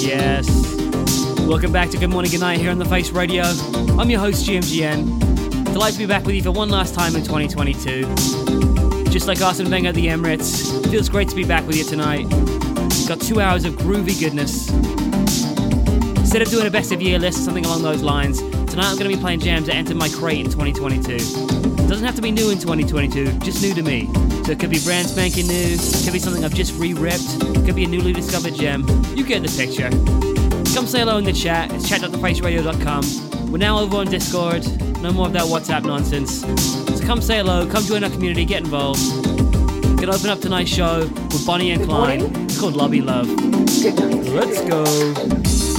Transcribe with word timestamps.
Yes. 0.00 0.48
Welcome 1.40 1.72
back 1.72 1.90
to 1.90 1.98
Good 1.98 2.08
Morning, 2.08 2.30
Good 2.30 2.40
Night 2.40 2.58
here 2.58 2.70
on 2.70 2.78
The 2.78 2.86
Face 2.86 3.10
Radio. 3.10 3.42
I'm 3.98 4.08
your 4.08 4.18
host, 4.18 4.46
GMGN. 4.48 5.64
Delighted 5.74 5.94
to 5.94 5.98
be 5.98 6.06
back 6.06 6.24
with 6.24 6.34
you 6.34 6.42
for 6.42 6.52
one 6.52 6.70
last 6.70 6.94
time 6.94 7.14
in 7.14 7.22
2022. 7.22 8.06
Just 9.10 9.28
like 9.28 9.42
Arsene 9.42 9.70
Wenger 9.70 9.90
at 9.90 9.94
the 9.94 10.06
Emirates, 10.06 10.90
feels 10.90 11.10
great 11.10 11.28
to 11.28 11.36
be 11.36 11.44
back 11.44 11.66
with 11.66 11.76
you 11.76 11.84
tonight. 11.84 12.26
Got 13.06 13.20
two 13.20 13.42
hours 13.42 13.66
of 13.66 13.74
groovy 13.74 14.18
goodness. 14.18 14.70
Instead 16.18 16.40
of 16.40 16.48
doing 16.48 16.66
a 16.66 16.70
best 16.70 16.92
of 16.92 17.02
year 17.02 17.18
list 17.18 17.44
something 17.44 17.66
along 17.66 17.82
those 17.82 18.02
lines, 18.02 18.40
tonight 18.70 18.88
I'm 18.88 18.96
going 18.96 19.10
to 19.10 19.16
be 19.16 19.20
playing 19.20 19.40
jams 19.40 19.66
that 19.66 19.74
entered 19.74 19.96
my 19.96 20.08
crate 20.08 20.38
in 20.38 20.44
2022. 20.46 21.14
It 21.14 21.88
Doesn't 21.88 22.04
have 22.04 22.14
to 22.14 22.22
be 22.22 22.30
new 22.30 22.50
in 22.50 22.58
2022, 22.58 23.40
just 23.40 23.62
new 23.62 23.74
to 23.74 23.82
me. 23.82 24.08
So 24.44 24.52
it 24.52 24.60
could 24.60 24.70
be 24.70 24.78
brand 24.78 25.08
spanking 25.08 25.48
new, 25.48 25.74
it 25.76 26.04
could 26.04 26.12
be 26.12 26.20
something 26.20 26.44
I've 26.44 26.54
just 26.54 26.78
re-ripped, 26.78 27.42
it 27.42 27.66
could 27.66 27.74
be 27.74 27.84
a 27.84 27.88
newly 27.88 28.12
discovered 28.12 28.54
gem. 28.54 28.86
You 29.16 29.24
get 29.24 29.42
the 29.42 29.48
picture. 29.48 29.90
Come 30.72 30.86
say 30.86 31.00
hello 31.00 31.18
in 31.18 31.24
the 31.24 31.32
chat. 31.32 31.72
It's 31.72 31.88
chat.thefaceradio.com. 31.88 33.50
We're 33.50 33.58
now 33.58 33.80
over 33.80 33.96
on 33.96 34.06
Discord. 34.06 34.64
No 35.02 35.12
more 35.12 35.26
of 35.26 35.32
that 35.32 35.44
WhatsApp 35.44 35.84
nonsense. 35.84 36.42
So 36.96 37.04
come 37.04 37.20
say 37.20 37.38
hello, 37.38 37.66
come 37.68 37.82
join 37.82 38.04
our 38.04 38.10
community, 38.10 38.44
get 38.44 38.62
involved. 38.62 39.00
We're 39.26 39.96
Gonna 39.96 40.14
open 40.14 40.30
up 40.30 40.40
tonight's 40.40 40.70
show 40.70 41.00
with 41.00 41.44
Bonnie 41.44 41.72
and 41.72 41.84
Clyde. 41.84 42.22
It's 42.22 42.60
called 42.60 42.76
Lobby 42.76 43.00
Love. 43.00 43.28
Let's 43.28 44.60
go. 44.62 45.69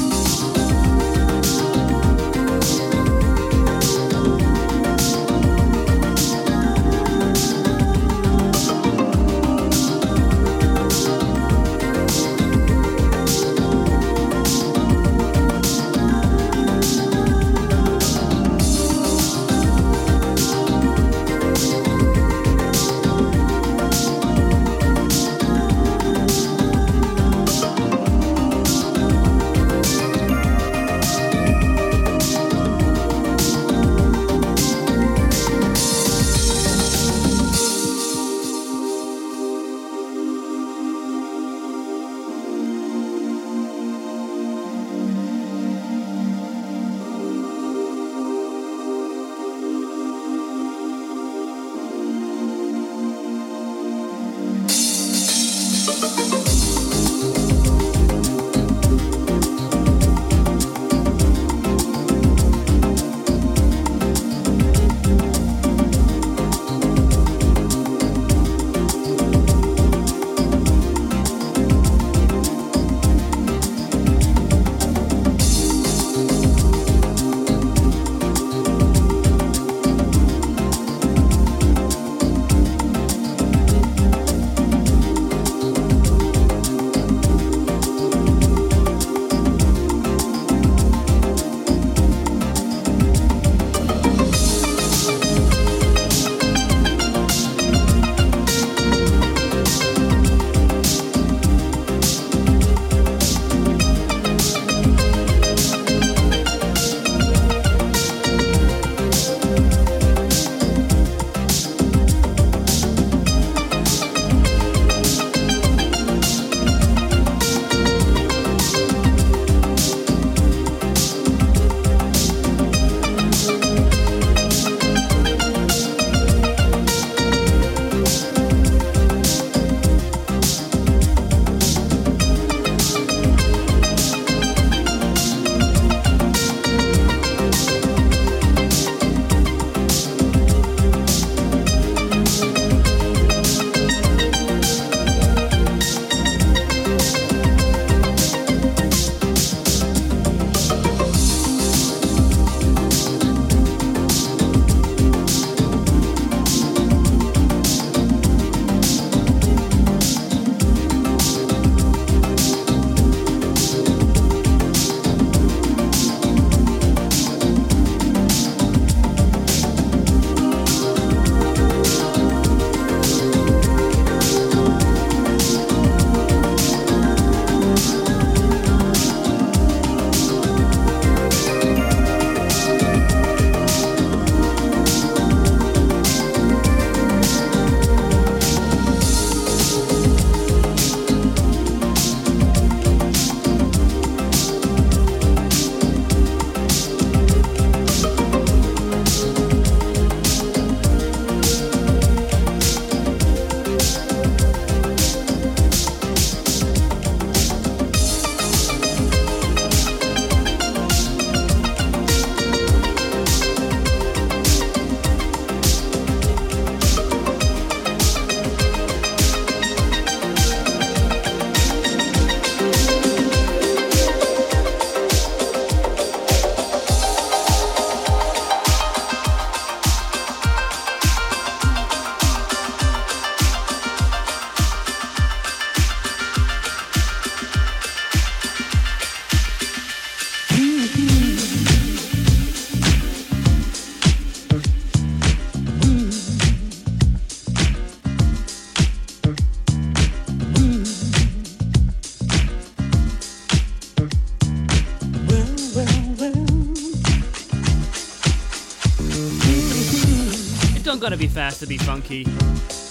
gonna 261.01 261.17
be 261.17 261.27
fast 261.27 261.59
to 261.59 261.65
be 261.65 261.79
funky. 261.79 262.25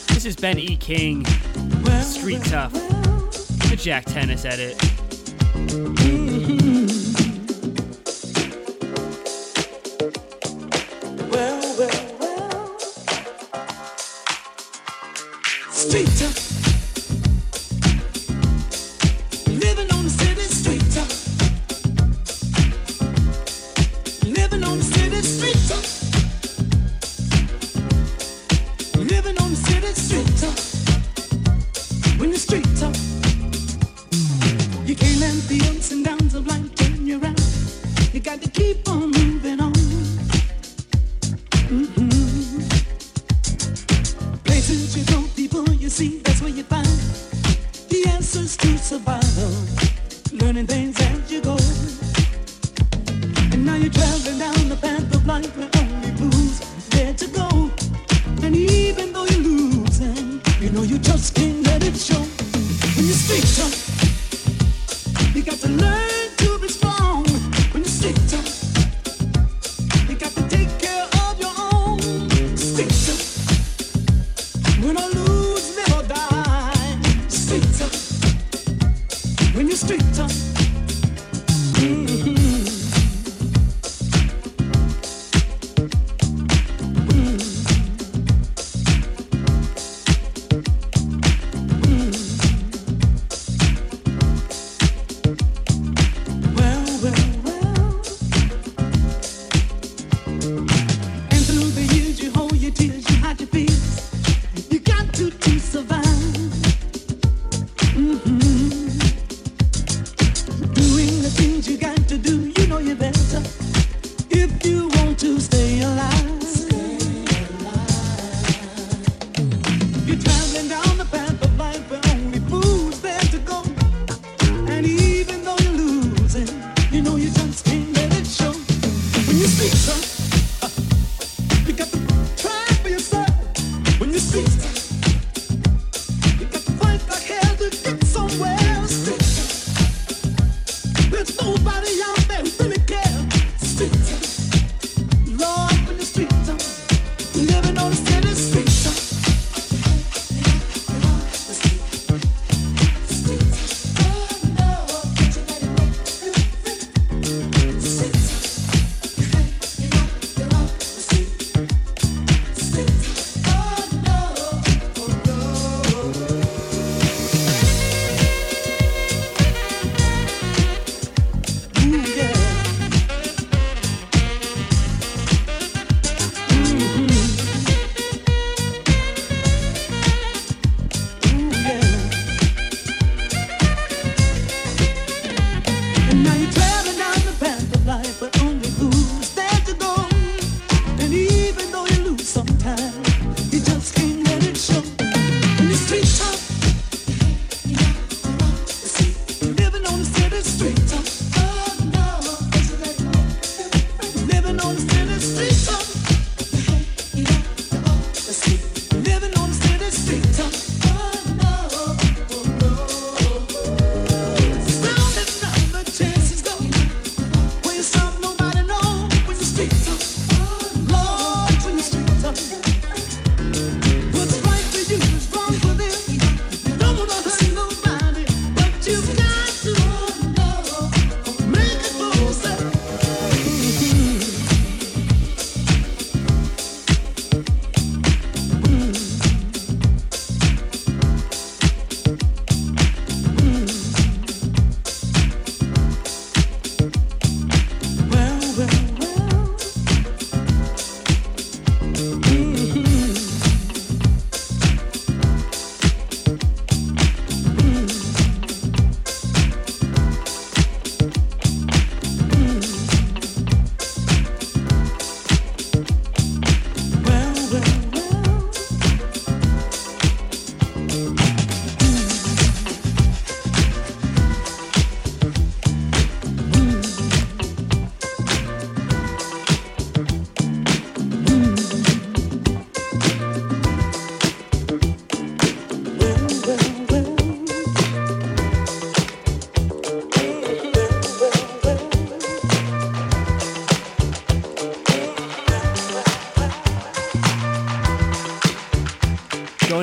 This 0.09 0.25
is 0.25 0.35
Ben 0.35 0.59
E. 0.59 0.77
King, 0.77 1.25
Street 2.03 2.43
Tough, 2.43 2.73
the 2.73 3.77
Jack 3.79 4.05
Tennis 4.05 4.45
edit. 4.45 4.90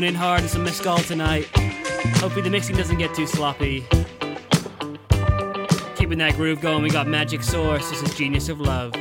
In 0.08 0.16
hard 0.16 0.40
and 0.40 0.50
some 0.50 0.64
mescal 0.64 0.98
tonight. 1.00 1.46
Hopefully 2.20 2.42
the 2.42 2.50
mixing 2.50 2.76
doesn't 2.76 2.98
get 2.98 3.14
too 3.14 3.28
sloppy. 3.28 3.82
Keeping 5.96 6.18
that 6.20 6.34
groove 6.36 6.62
going, 6.62 6.82
we 6.82 6.90
got 6.90 7.08
Magic 7.08 7.44
Source. 7.44 7.90
This 7.90 8.02
is 8.02 8.16
Genius 8.16 8.48
of 8.48 8.62
Love. 8.62 8.94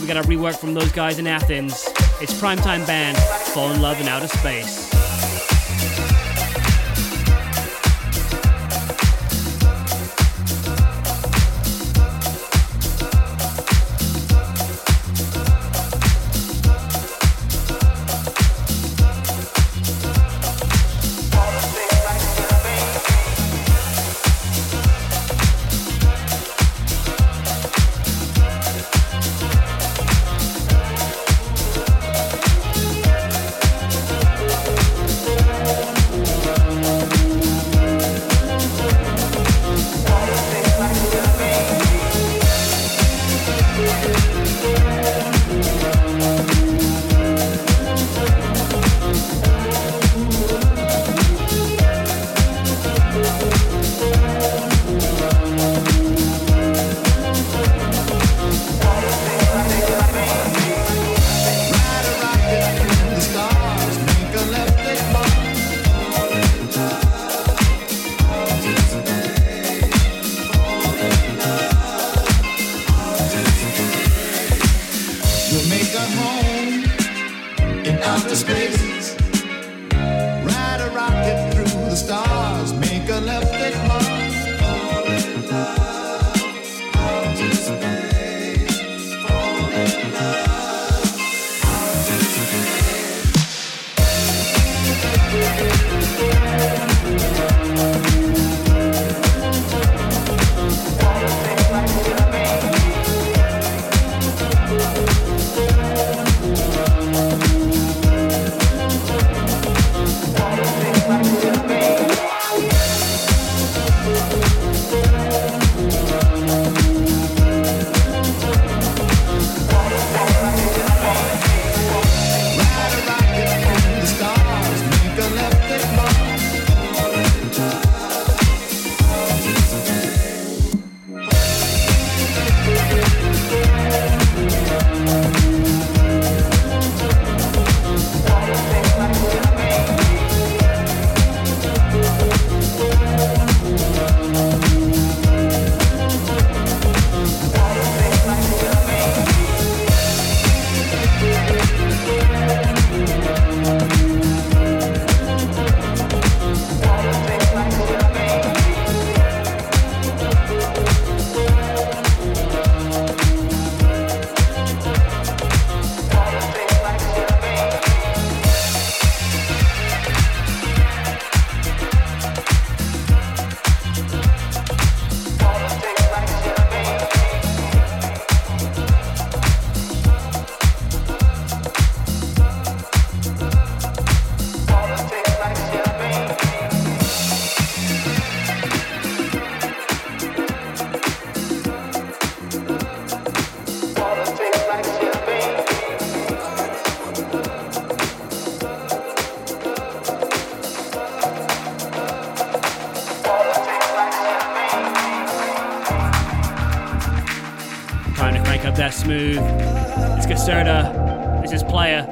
We 0.00 0.06
got 0.06 0.16
a 0.16 0.28
rework 0.28 0.58
from 0.58 0.74
those 0.74 0.90
guys 0.92 1.18
in 1.18 1.26
Athens. 1.26 1.84
It's 2.20 2.32
Primetime 2.40 2.86
Band, 2.86 3.16
Fall 3.52 3.72
in 3.72 3.80
Love 3.80 4.00
in 4.00 4.08
Outer 4.08 4.28
Space. 4.28 4.87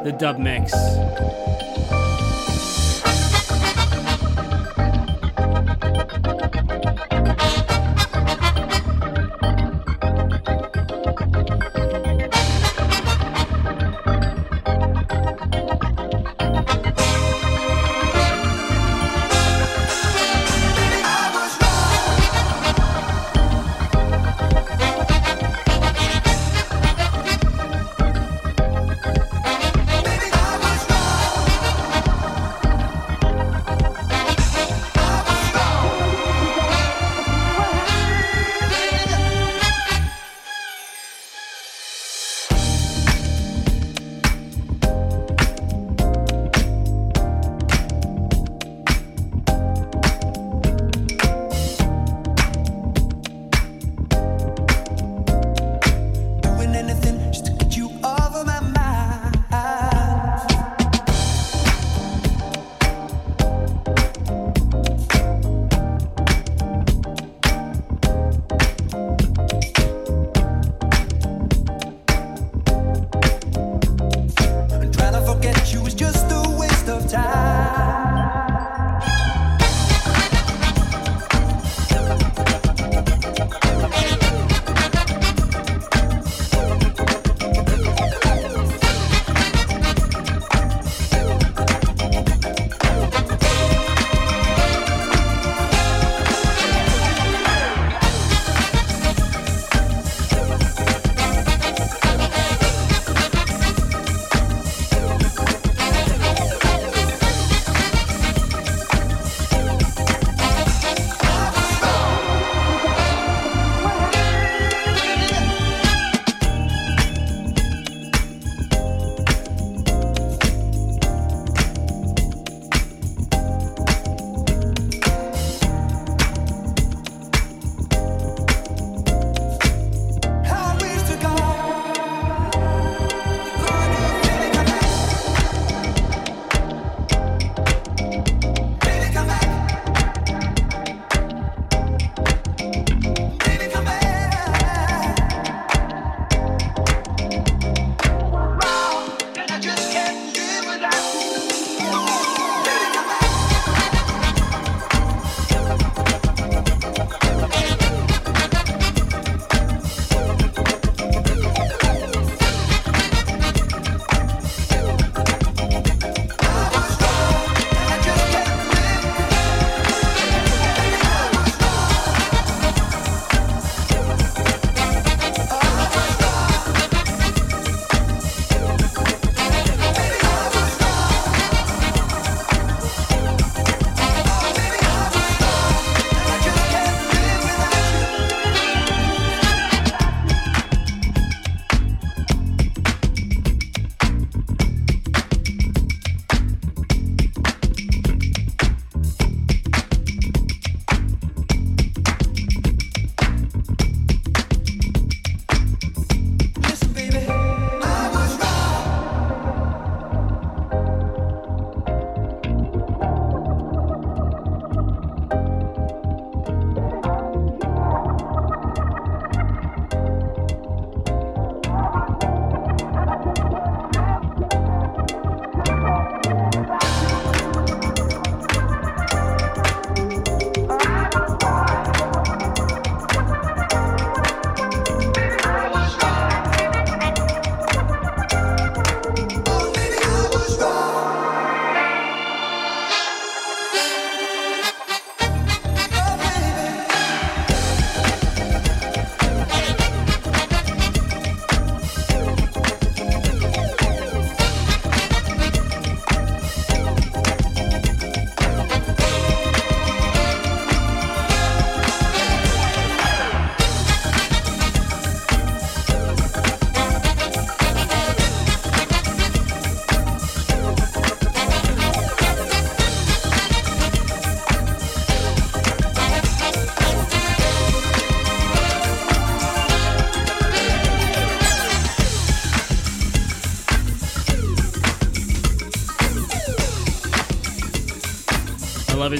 The 0.06 0.12
dub 0.12 0.38
mix. 0.38 0.72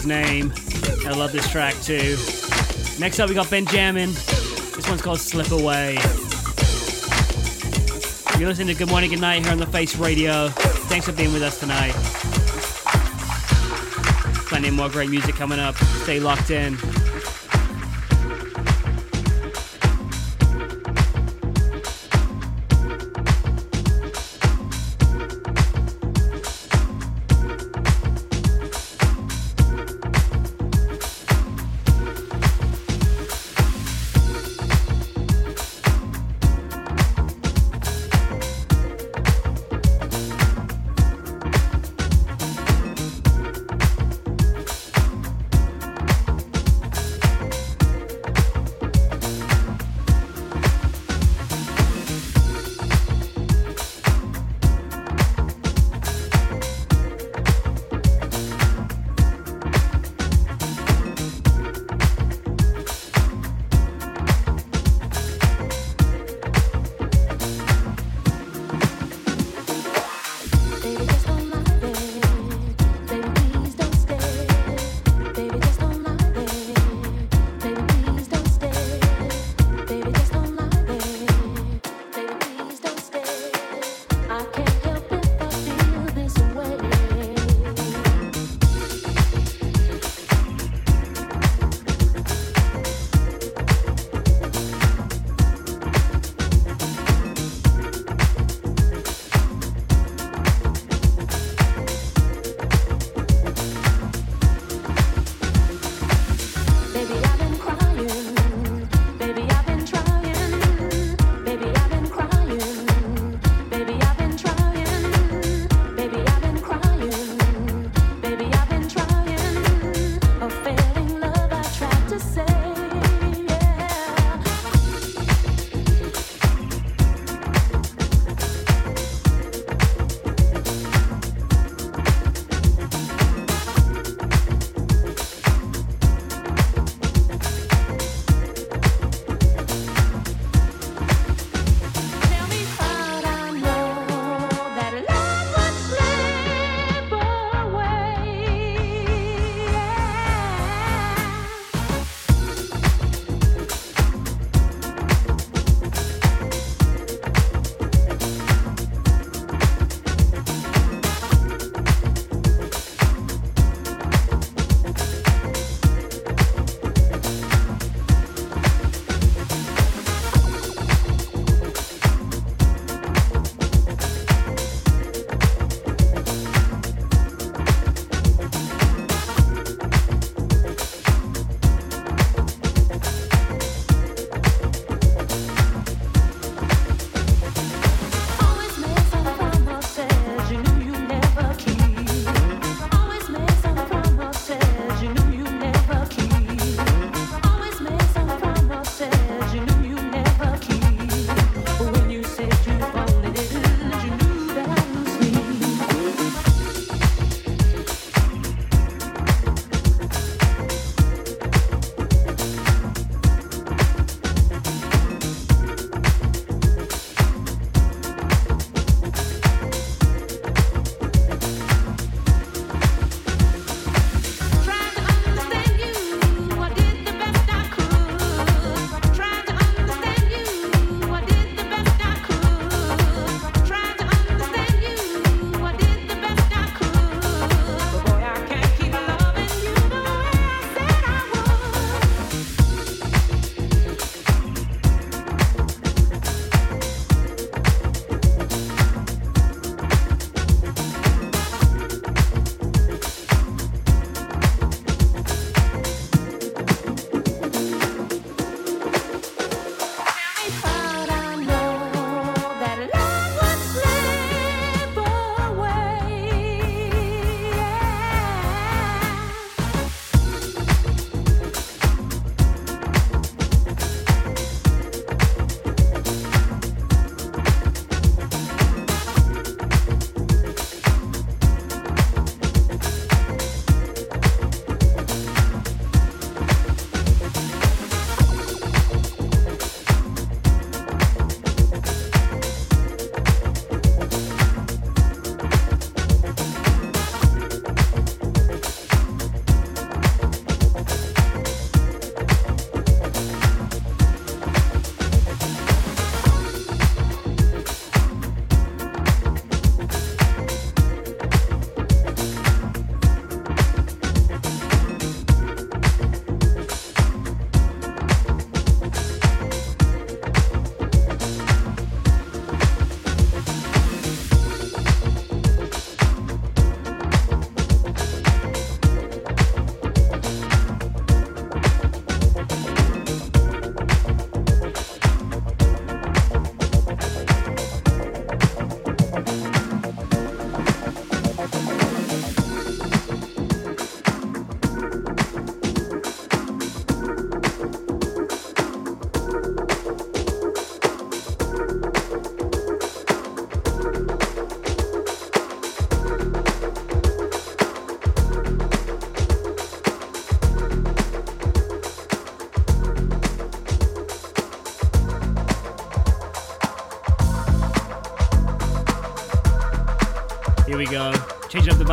Name. 0.07 0.53
I 1.05 1.11
love 1.11 1.33
this 1.33 1.49
track 1.51 1.75
too. 1.83 2.17
Next 2.99 3.21
up, 3.21 3.29
we 3.29 3.35
got 3.35 3.51
Benjamin. 3.51 4.13
This 4.13 4.89
one's 4.89 5.03
called 5.03 5.21
Slip 5.21 5.51
Away. 5.51 5.99
You're 8.39 8.49
listening 8.49 8.69
to 8.69 8.75
Good 8.75 8.89
Morning, 8.89 9.11
Good 9.11 9.21
Night 9.21 9.43
here 9.43 9.53
on 9.53 9.59
the 9.59 9.67
Face 9.67 9.97
Radio. 9.97 10.49
Thanks 10.89 11.07
for 11.07 11.13
being 11.13 11.33
with 11.33 11.43
us 11.43 11.59
tonight. 11.59 11.95
Plenty 14.49 14.71
more 14.71 14.89
great 14.89 15.11
music 15.11 15.35
coming 15.35 15.59
up. 15.59 15.75
Stay 15.77 16.21
locked 16.21 16.51
in. 16.51 16.77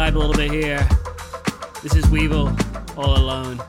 Vibe 0.04 0.16
a 0.16 0.20
little 0.20 0.34
bit 0.34 0.52
here. 0.52 0.86
This 1.82 1.96
is 1.96 2.10
Weevil, 2.10 2.54
All 2.98 3.18
Alone. 3.18 3.63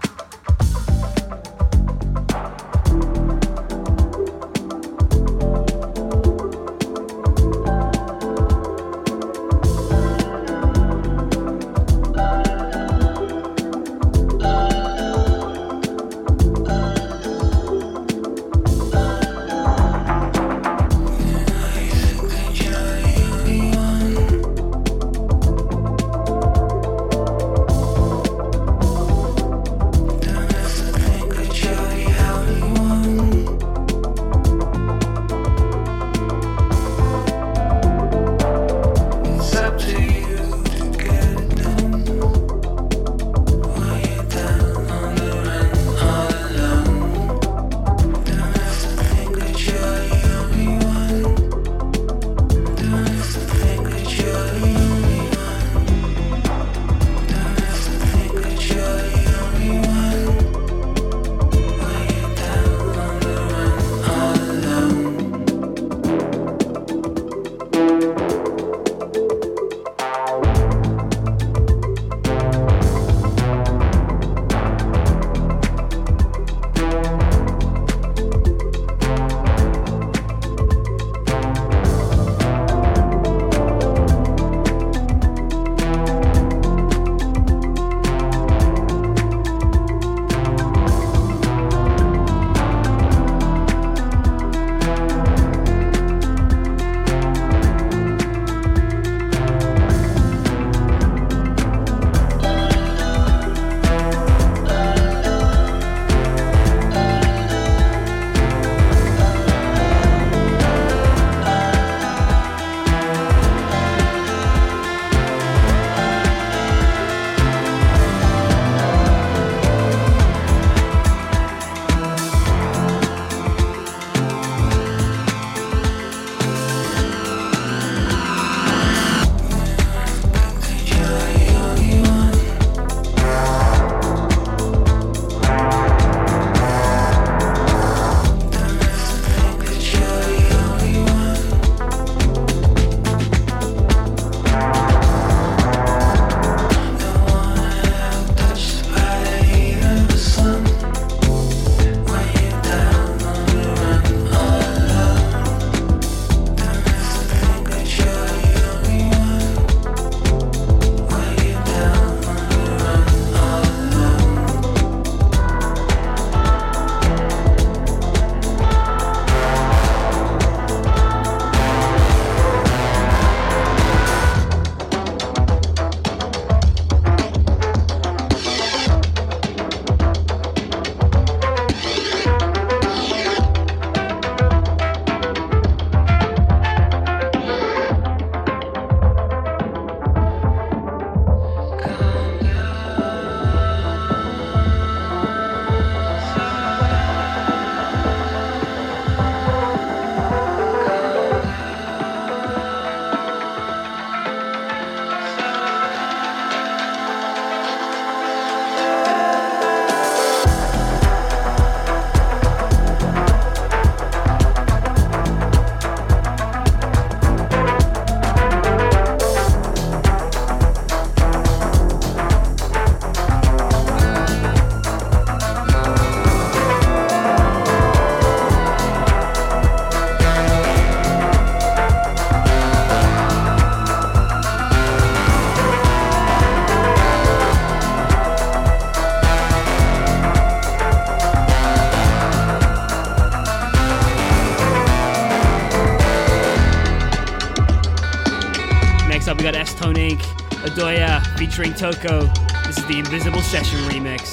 Inc., 250.74 250.82
Adoya 250.82 251.38
featuring 251.38 251.74
Toko. 251.74 252.26
This 252.66 252.78
is 252.78 252.86
the 252.86 252.98
Invisible 252.98 253.42
Session 253.42 253.78
remix. 253.80 254.32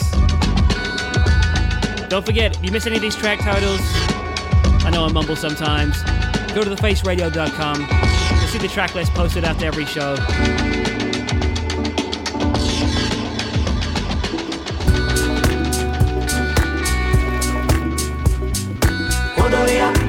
Don't 2.09 2.25
forget, 2.25 2.57
if 2.57 2.63
you 2.63 2.71
miss 2.71 2.85
any 2.85 2.97
of 2.97 3.01
these 3.01 3.15
track 3.15 3.39
titles, 3.39 3.79
I 4.83 4.89
know 4.91 5.05
I 5.05 5.11
mumble 5.11 5.35
sometimes, 5.35 6.01
go 6.53 6.63
to 6.63 6.69
thefaceradio.com. 6.69 7.79
You'll 7.79 8.49
see 8.49 8.57
the 8.57 8.67
track 8.67 8.95
list 8.95 9.13
posted 9.13 9.43
after 9.43 9.65
every 9.65 9.85
show. 9.85 10.15
Odoya. 19.37 20.00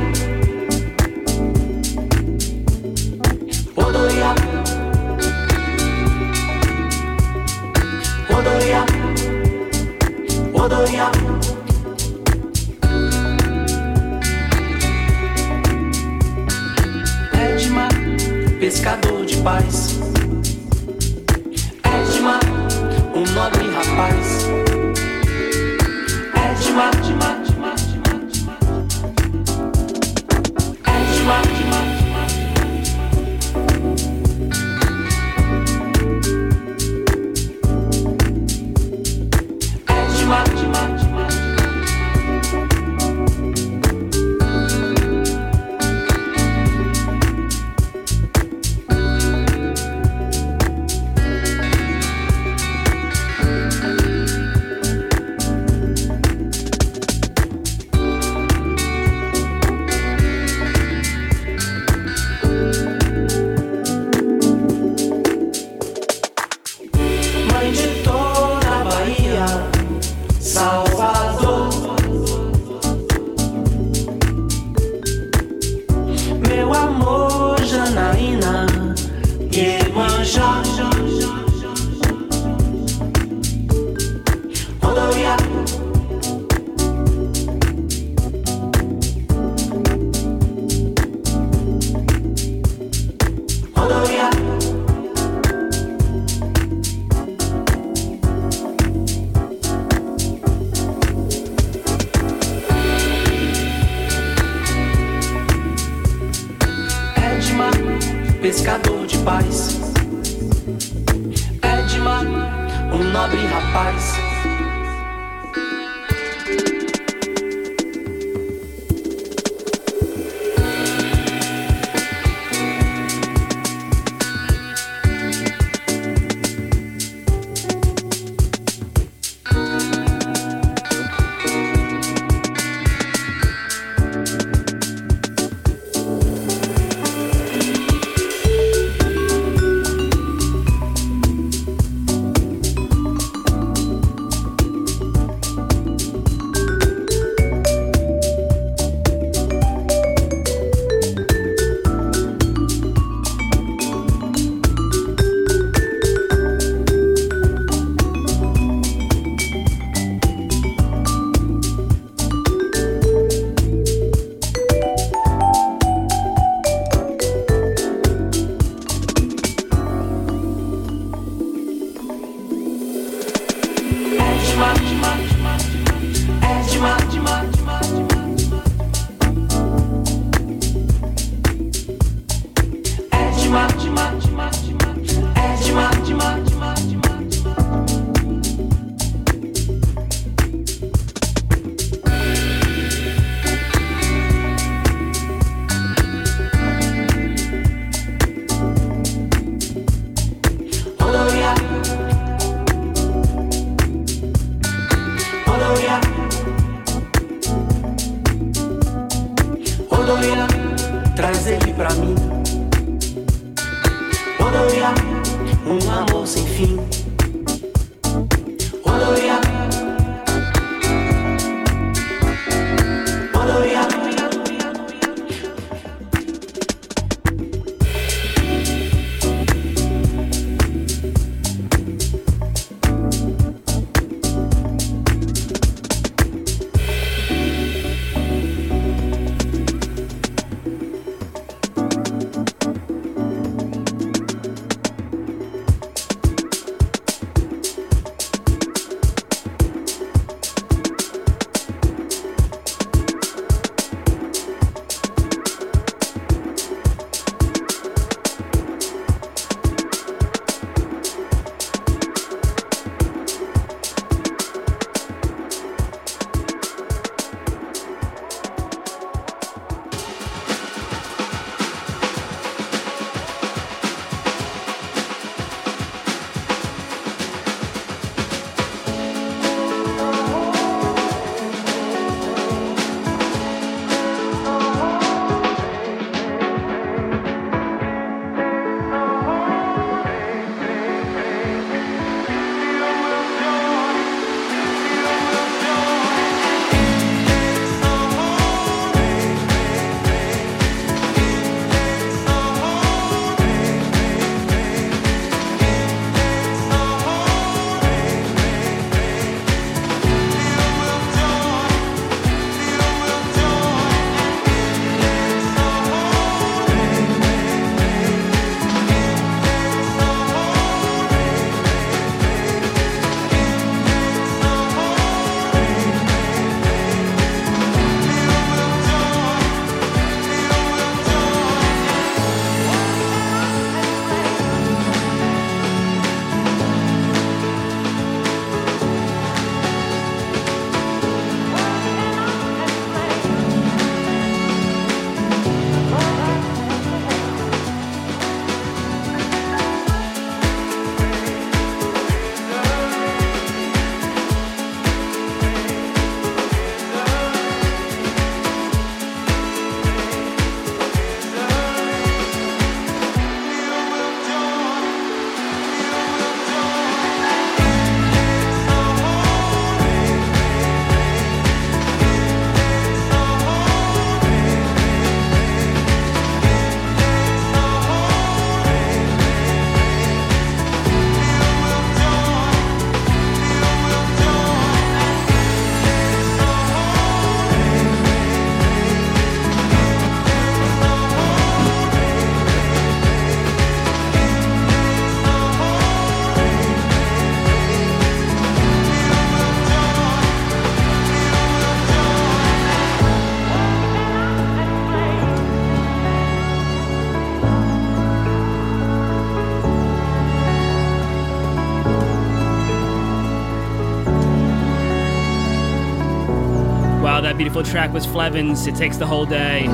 That 417.33 417.39
beautiful 417.39 417.63
track 417.63 417.91
was 417.95 418.05
Flevins. 418.05 418.67
It 418.67 418.77
takes 418.77 418.99
the 418.99 419.07
whole 419.07 419.25
day. 419.25 419.67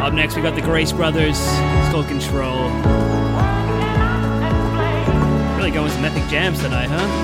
Up 0.00 0.14
next, 0.14 0.34
we 0.34 0.40
got 0.40 0.54
the 0.54 0.62
Grace 0.62 0.92
Brothers. 0.92 1.36
It's 1.38 1.90
called 1.90 2.06
Control. 2.06 2.70
Really 5.58 5.72
going 5.72 5.90
some 5.90 6.06
epic 6.06 6.26
jams 6.30 6.58
tonight, 6.62 6.88
huh? 6.88 7.23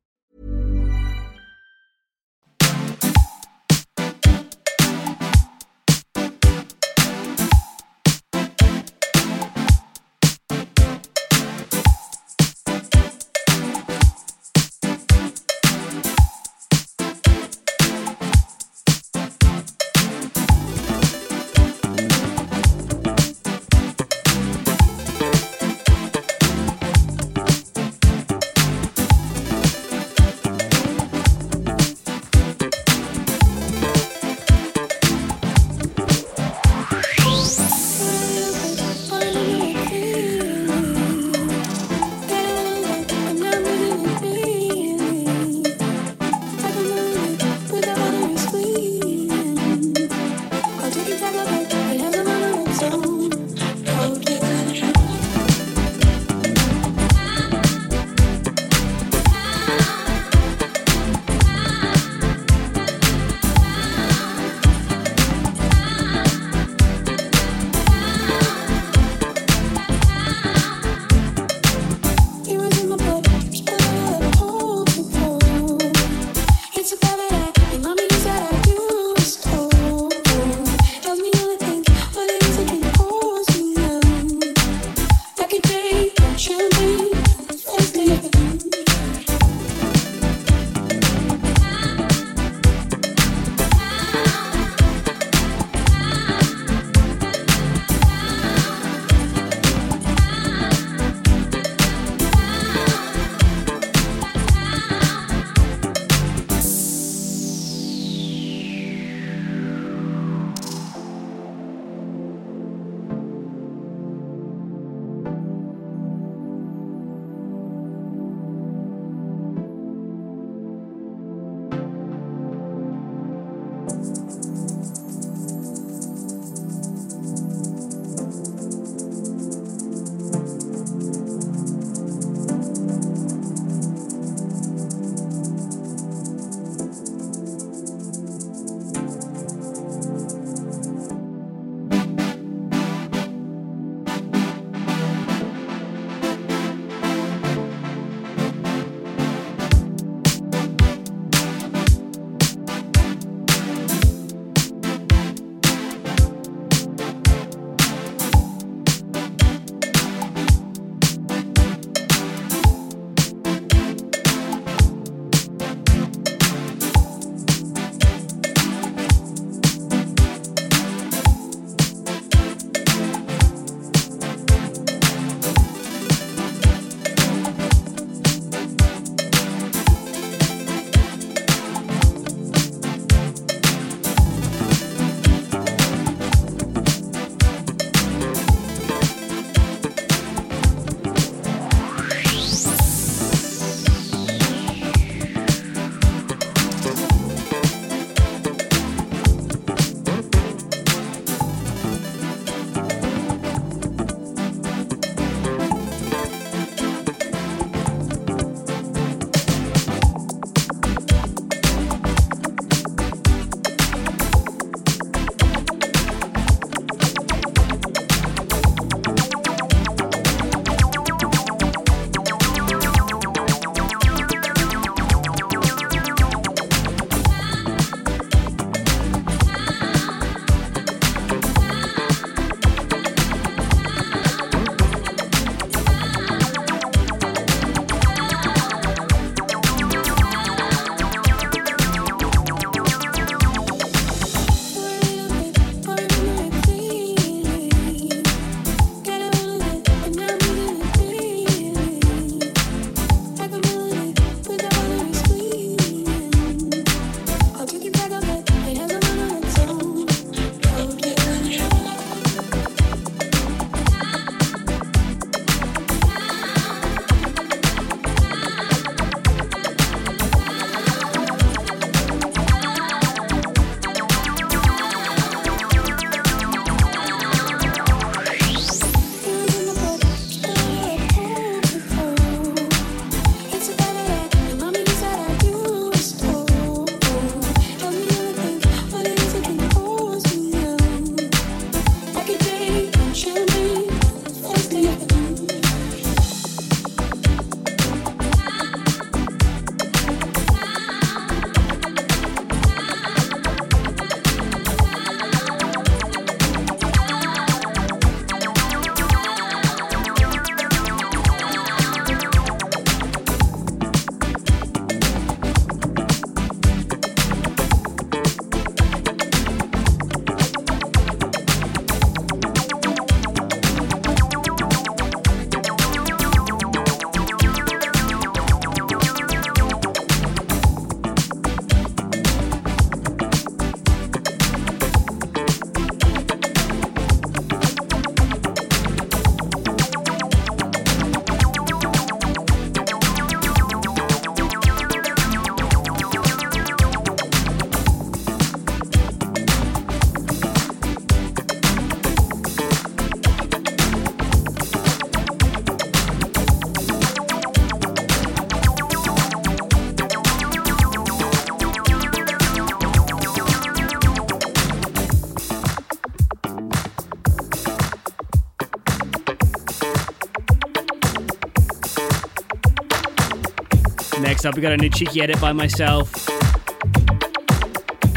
Next 374.41 374.47
up, 374.47 374.55
we 374.55 374.63
got 374.63 374.71
a 374.71 374.77
new 374.77 374.89
cheeky 374.89 375.21
edit 375.21 375.39
by 375.39 375.53
myself. 375.53 376.27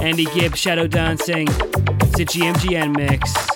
Andy 0.00 0.24
Gibb, 0.24 0.56
Shadow 0.56 0.86
Dancing. 0.86 1.46
It's 1.48 2.18
a 2.18 2.24
GMGN 2.24 2.96
mix. 2.96 3.53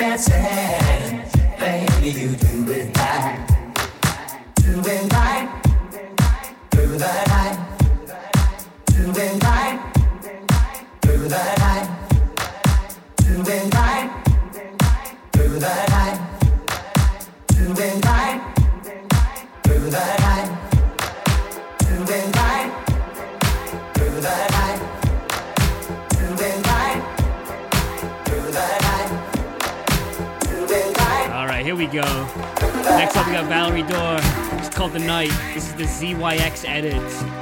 dancing. 0.00 0.32
Baby, 1.58 2.20
you 2.20 2.28
do 2.36 2.72
it 2.72 2.96
right. 2.96 3.46
Do 4.54 4.80
it 4.80 5.12
right. 5.12 5.48
The 6.70 6.88
night. 6.98 7.58
Do 8.86 9.10
it 9.10 9.44
right. 9.44 9.78
The. 11.02 11.59
Here 31.70 31.76
we 31.76 31.86
go. 31.86 32.02
Next 32.82 33.16
up, 33.16 33.28
we 33.28 33.32
got 33.32 33.46
Valerie 33.46 33.84
Dore. 33.84 34.18
It's 34.58 34.74
called 34.74 34.90
The 34.90 34.98
Night. 34.98 35.30
This 35.54 35.68
is 35.68 35.74
the 35.76 35.84
ZYX 35.84 36.68
edit. 36.68 37.39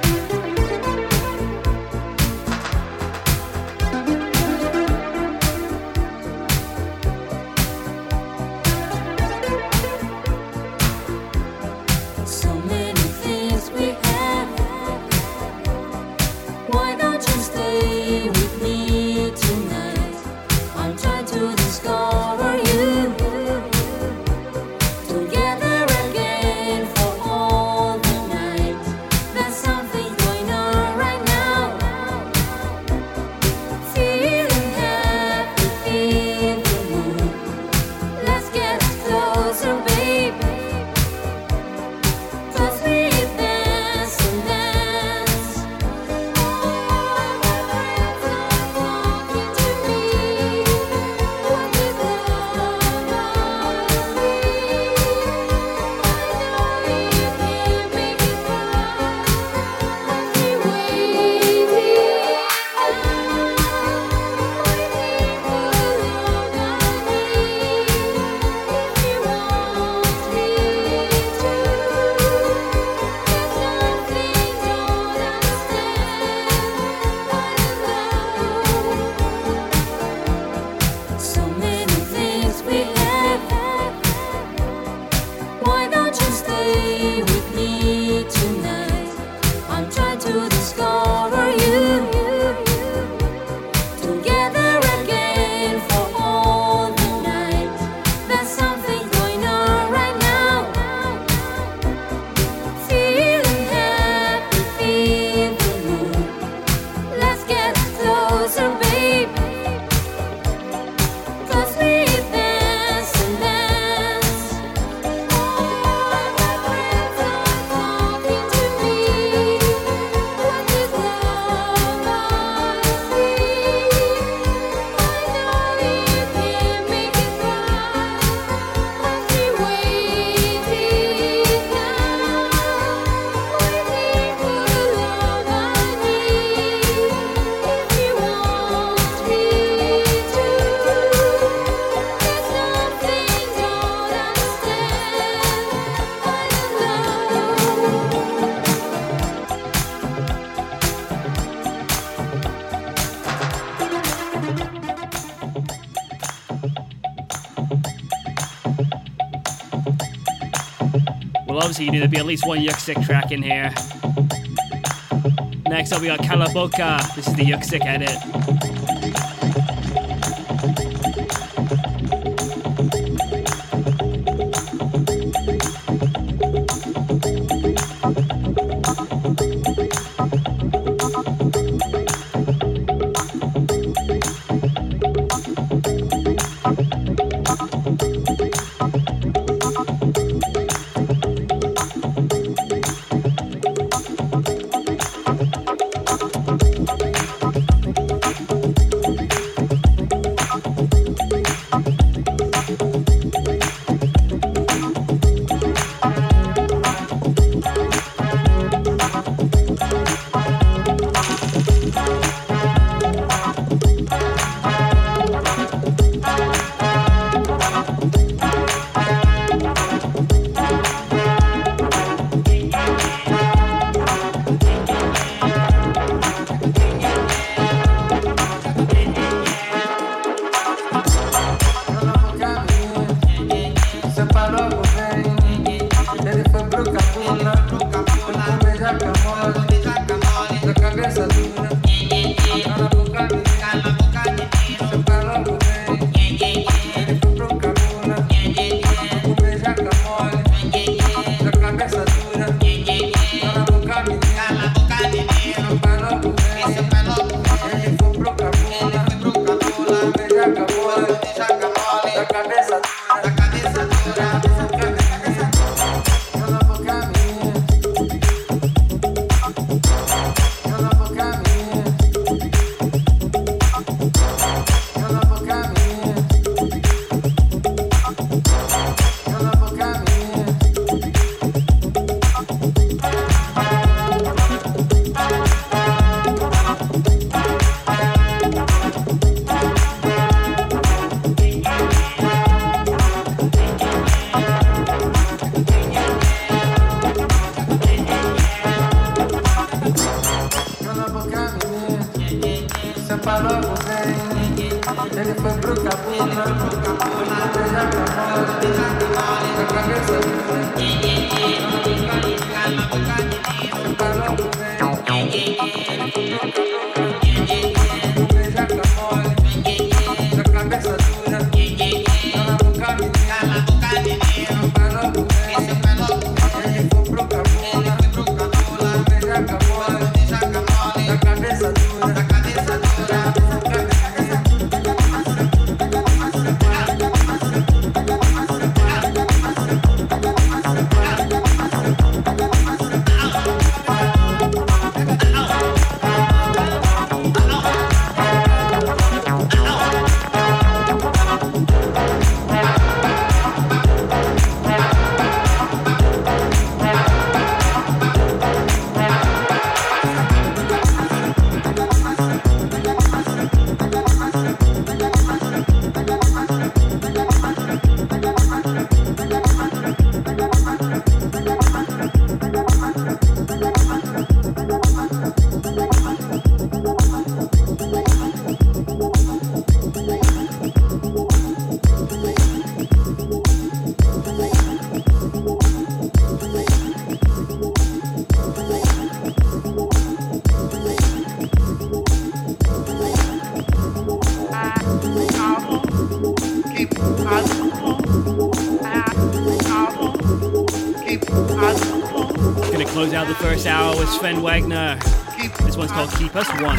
easy. 161.80 161.90
There'll 161.90 162.08
be 162.08 162.18
at 162.18 162.26
least 162.26 162.46
one 162.46 162.58
Yuksek 162.58 163.04
track 163.04 163.32
in 163.32 163.42
here. 163.42 163.72
Next 165.68 165.92
up, 165.92 166.00
we 166.00 166.08
got 166.08 166.20
Calaboca. 166.20 167.14
This 167.14 167.26
is 167.26 167.34
the 167.34 167.42
Yuksek 167.42 167.84
edit. 167.84 168.37
Close 403.08 403.14
out 403.14 403.28
the 403.28 403.34
first 403.36 403.66
hour 403.66 403.96
with 403.96 404.08
Sven 404.10 404.42
Wagner. 404.42 404.98
This 405.64 405.78
one's 405.78 405.90
called 405.90 406.10
Keep 406.10 406.36
Us 406.36 406.46
Once. 406.60 406.78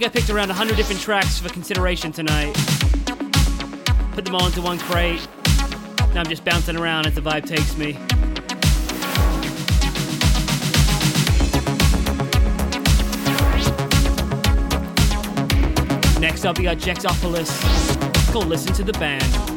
Think 0.00 0.16
I 0.16 0.18
picked 0.18 0.30
around 0.30 0.48
100 0.48 0.76
different 0.76 0.98
tracks 1.02 1.38
for 1.38 1.50
consideration 1.50 2.10
tonight. 2.10 2.54
Put 4.12 4.24
them 4.24 4.34
all 4.34 4.46
into 4.46 4.62
one 4.62 4.78
crate. 4.78 5.28
Now 6.14 6.20
I'm 6.20 6.26
just 6.26 6.42
bouncing 6.42 6.76
around 6.76 7.06
as 7.06 7.14
the 7.14 7.20
vibe 7.20 7.44
takes 7.44 7.76
me. 7.76 7.92
Next 16.18 16.46
up, 16.46 16.56
we 16.56 16.64
got 16.64 16.78
Jexopolis. 16.78 17.52
Called 18.32 18.46
Listen 18.46 18.72
to 18.72 18.82
the 18.82 18.94
Band. 18.94 19.49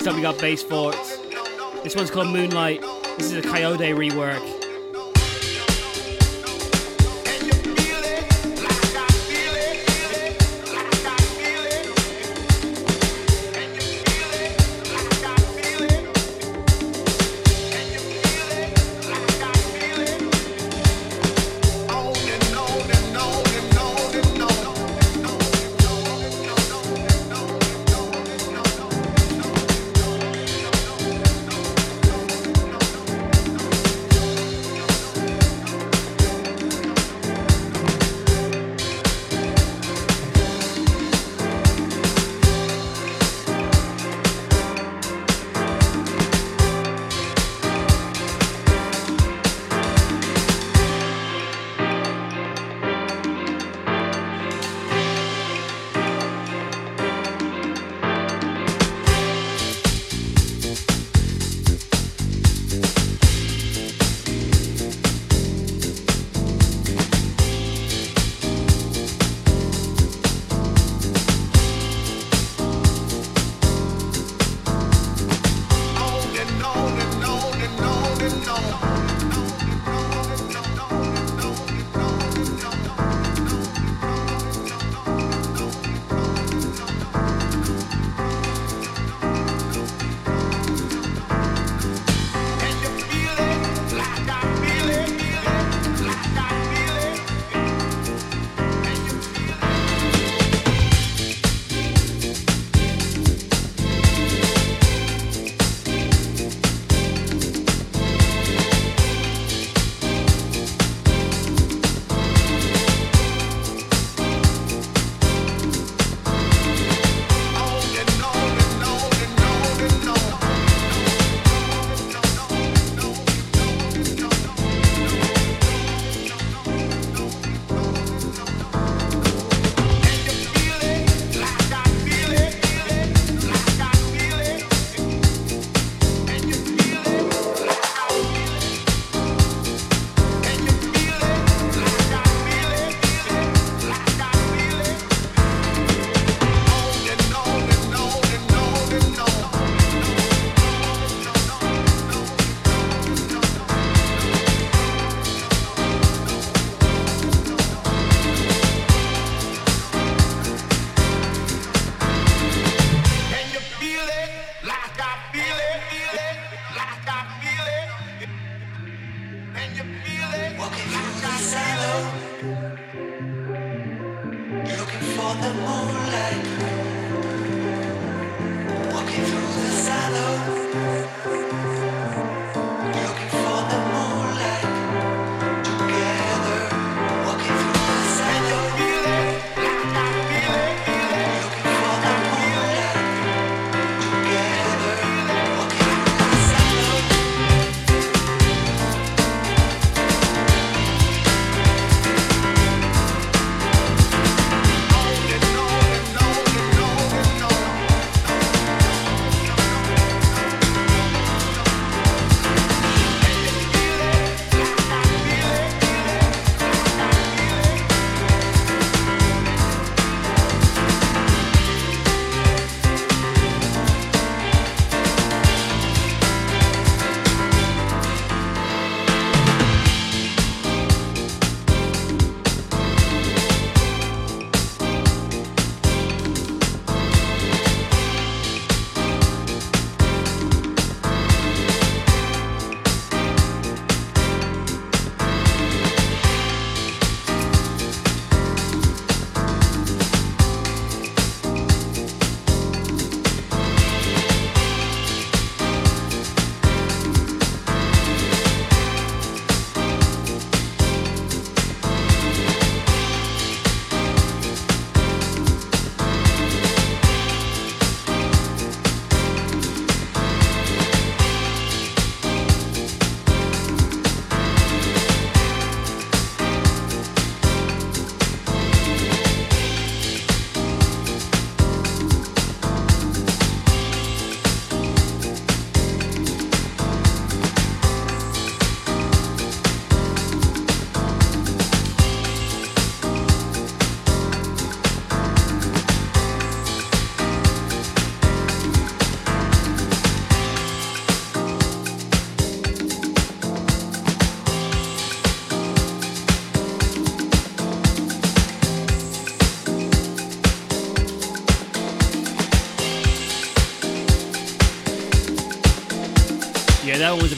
Next 0.00 0.08
up, 0.08 0.16
we 0.16 0.22
got 0.22 0.38
Bass 0.38 0.62
Forts. 0.62 1.18
This 1.82 1.94
one's 1.94 2.10
called 2.10 2.28
Moonlight. 2.28 2.80
This 3.18 3.32
is 3.32 3.34
a 3.34 3.42
Coyote 3.42 3.90
rework. 3.92 4.49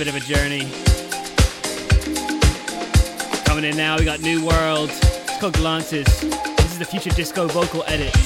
Bit 0.04 0.08
of 0.08 0.16
a 0.16 0.26
journey. 0.34 0.66
Coming 3.44 3.64
in 3.64 3.76
now, 3.76 3.96
we 3.96 4.04
got 4.04 4.20
New 4.20 4.44
World. 4.44 4.90
It's 4.90 5.38
called 5.38 5.54
Glances. 5.54 6.06
This 6.22 6.72
is 6.72 6.78
the 6.80 6.84
future 6.84 7.10
disco 7.10 7.46
vocal 7.46 7.84
edit. 7.86 8.21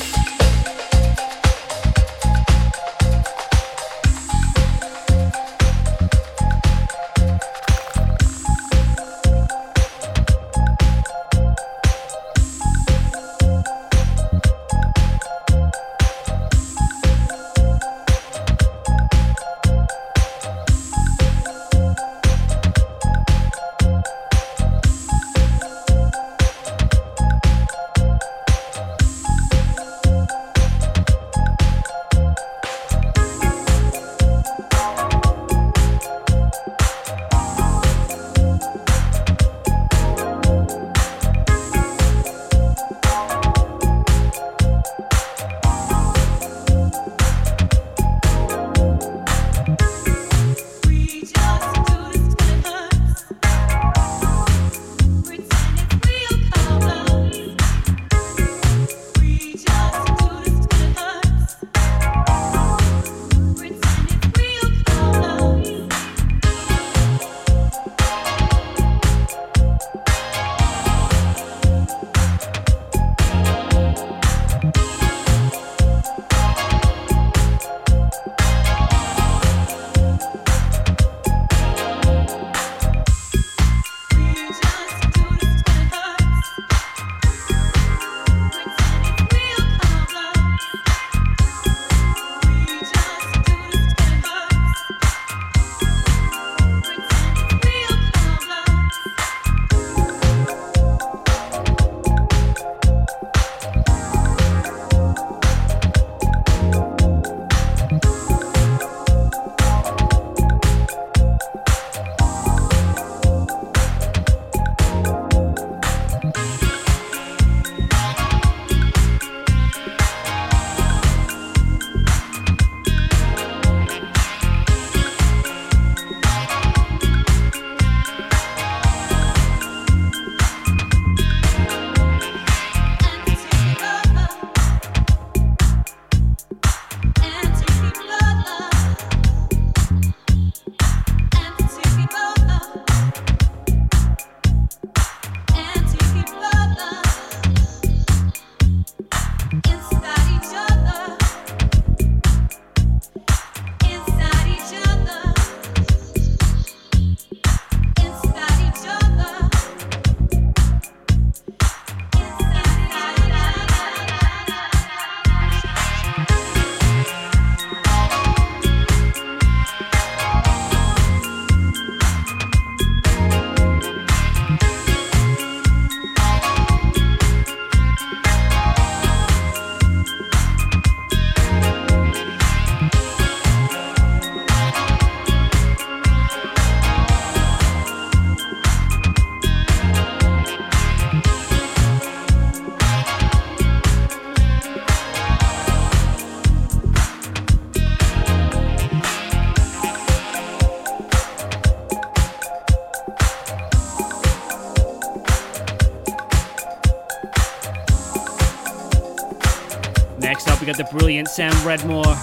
We 210.67 210.73
got 210.73 210.79
the 210.79 210.99
brilliant 210.99 211.29
Sam 211.29 211.53
Redmore. 211.63 212.17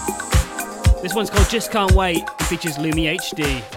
This 1.01 1.13
one's 1.13 1.29
called 1.29 1.49
Just 1.49 1.71
Can't 1.71 1.93
Wait 1.93 2.17
and 2.17 2.47
features 2.49 2.75
Lumi 2.77 3.17
HD. 3.17 3.72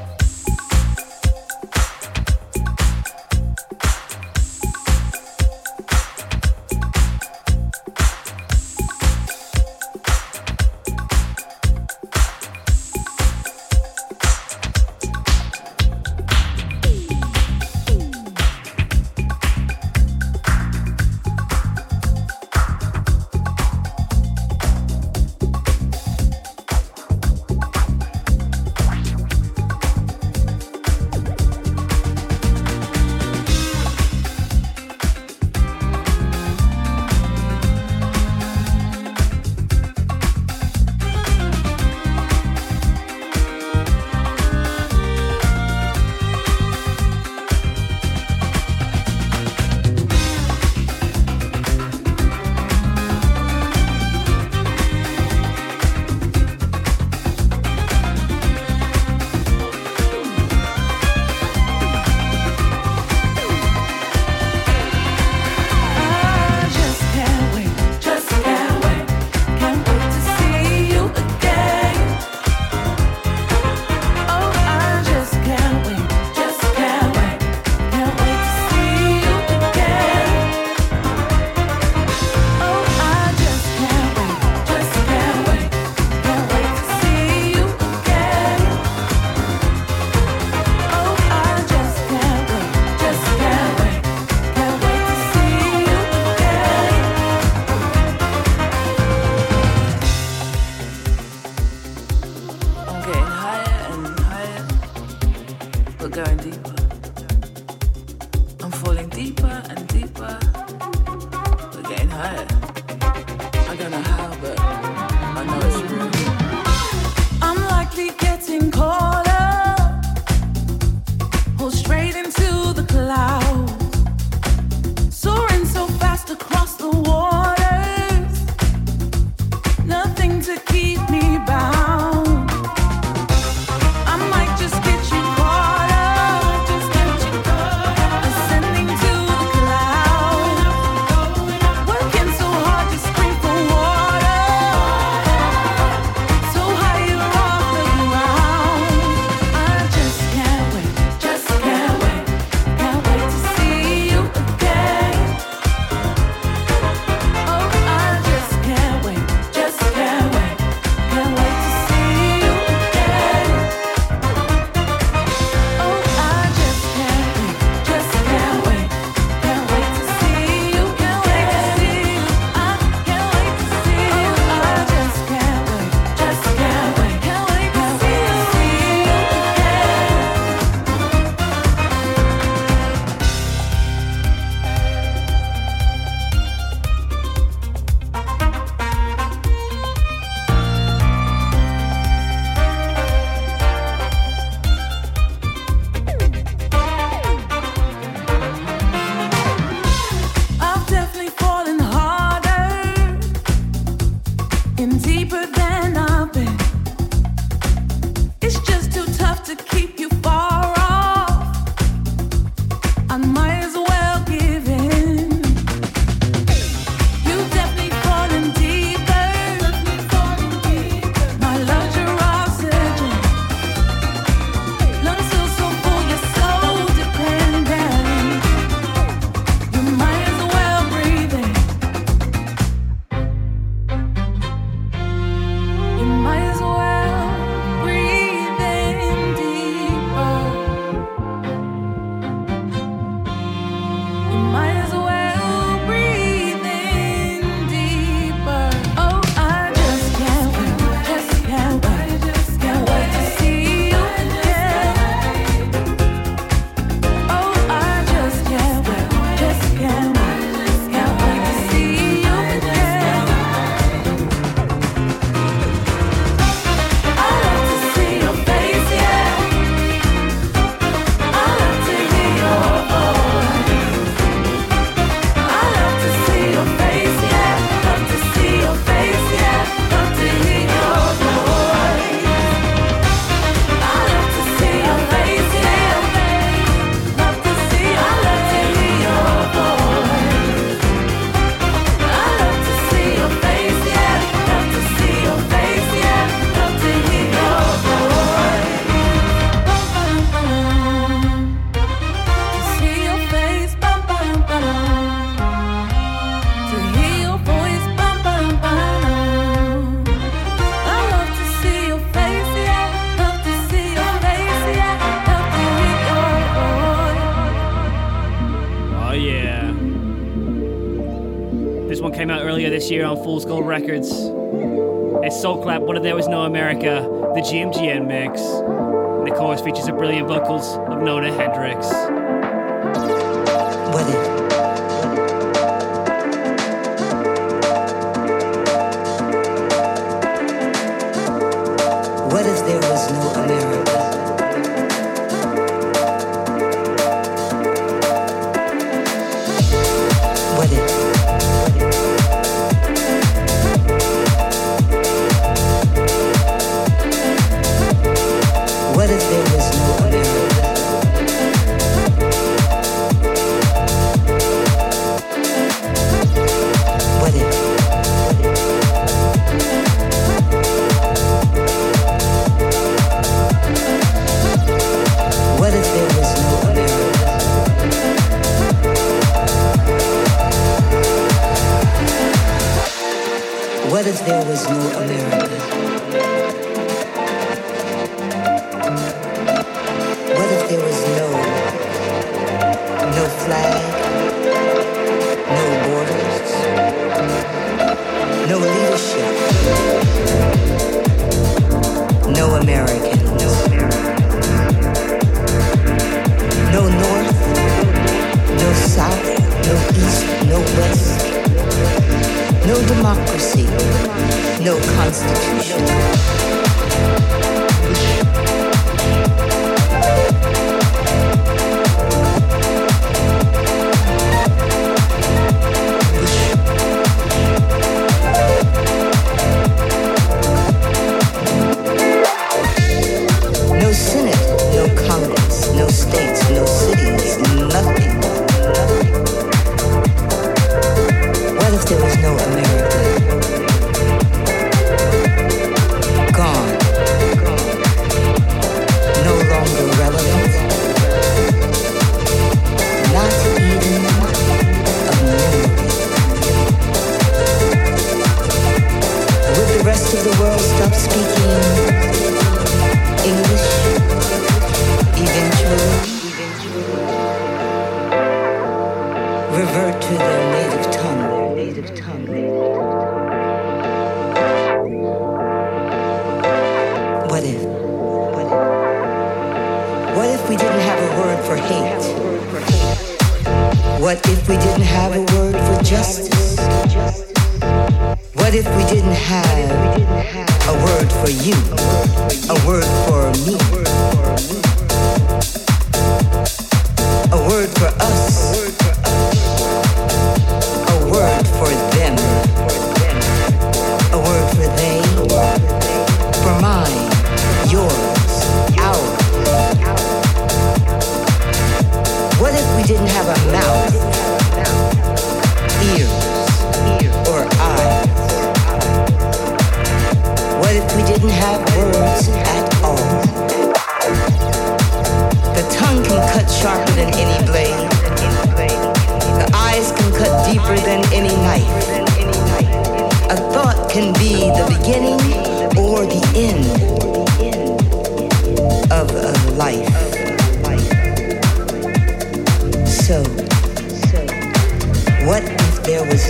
on 323.06 323.22
Fool's 323.22 323.44
Gold 323.44 323.66
Records. 323.66 324.10
It's 324.10 325.40
Soul 325.40 325.62
Clap, 325.62 325.82
What 325.82 325.96
If 325.96 326.02
There 326.02 326.16
Was 326.16 326.26
No 326.26 326.42
America, 326.42 327.08
the 327.34 327.40
GMGN 327.40 328.06
mix. 328.06 328.40
And 328.40 329.26
the 329.26 329.30
chorus 329.30 329.60
features 329.60 329.86
the 329.86 329.92
brilliant 329.92 330.26
vocals 330.26 330.76
of 330.76 331.02
Nona 331.02 331.32
Hendryx. 331.32 331.86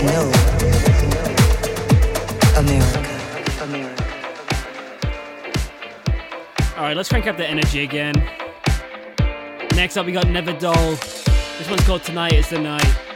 No 0.03 0.31
America. 2.55 2.99
America. 3.61 4.03
All 6.77 6.83
right, 6.83 6.95
let's 6.95 7.09
crank 7.09 7.25
up 7.25 7.37
the 7.37 7.47
energy 7.47 7.83
again. 7.83 8.13
Next 9.73 9.97
up, 9.97 10.05
we 10.05 10.11
got 10.11 10.27
Never 10.27 10.53
Doll. 10.53 10.91
This 11.57 11.67
one's 11.67 11.83
called 11.83 12.03
Tonight 12.03 12.33
Is 12.33 12.49
the 12.49 12.59
Night. 12.59 13.06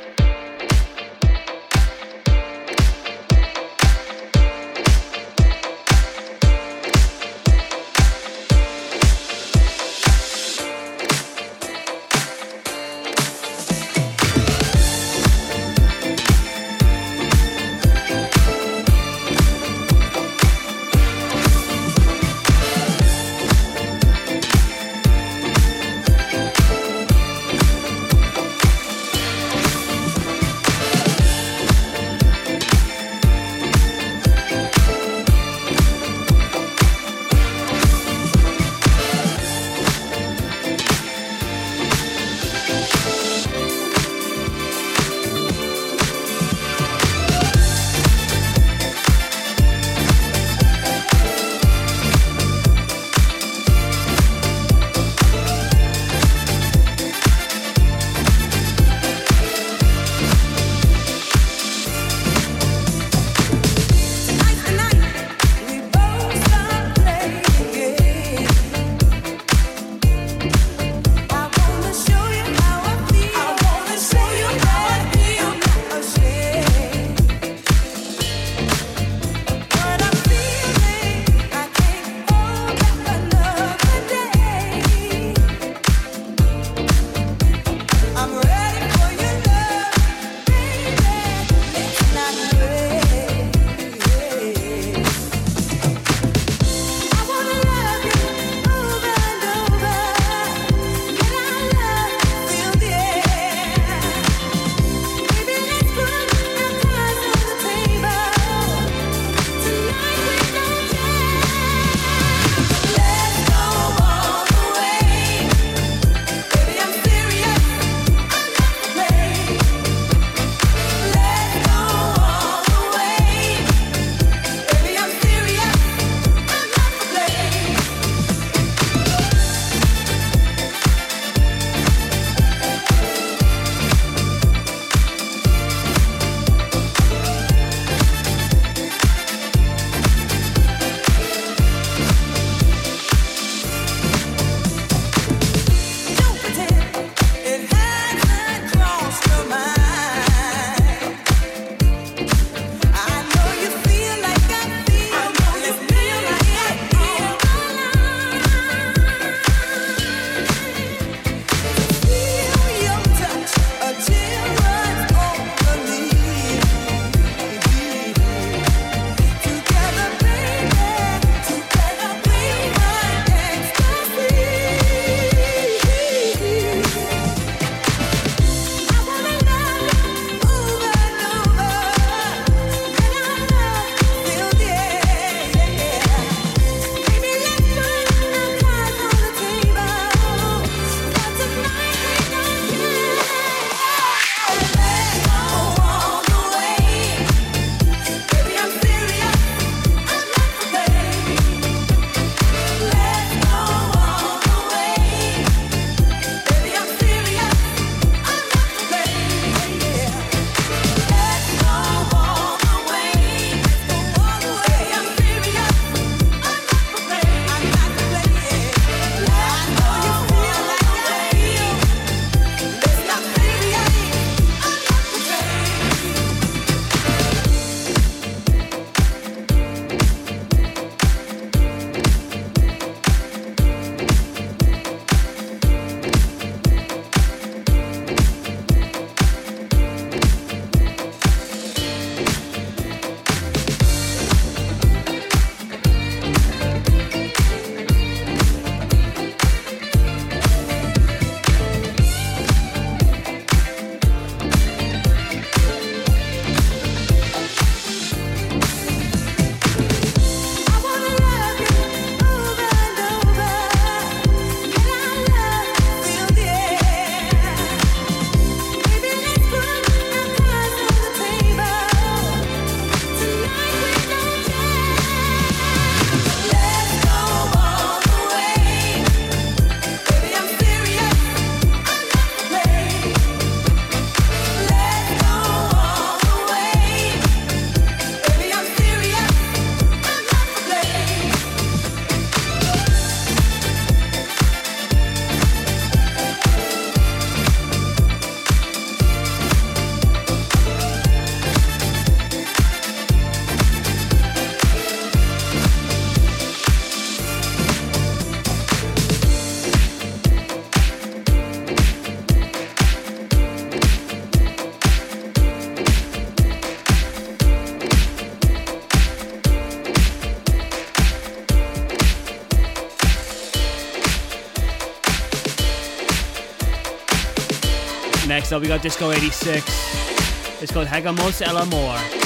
So 328.52 328.60
we 328.60 328.68
got 328.68 328.82
Disco 328.82 329.14
86. 329.14 330.62
It's 330.62 330.74
called 330.74 330.90
Hagamos 330.90 331.42
El 331.42 331.56
Amor. 331.56 332.21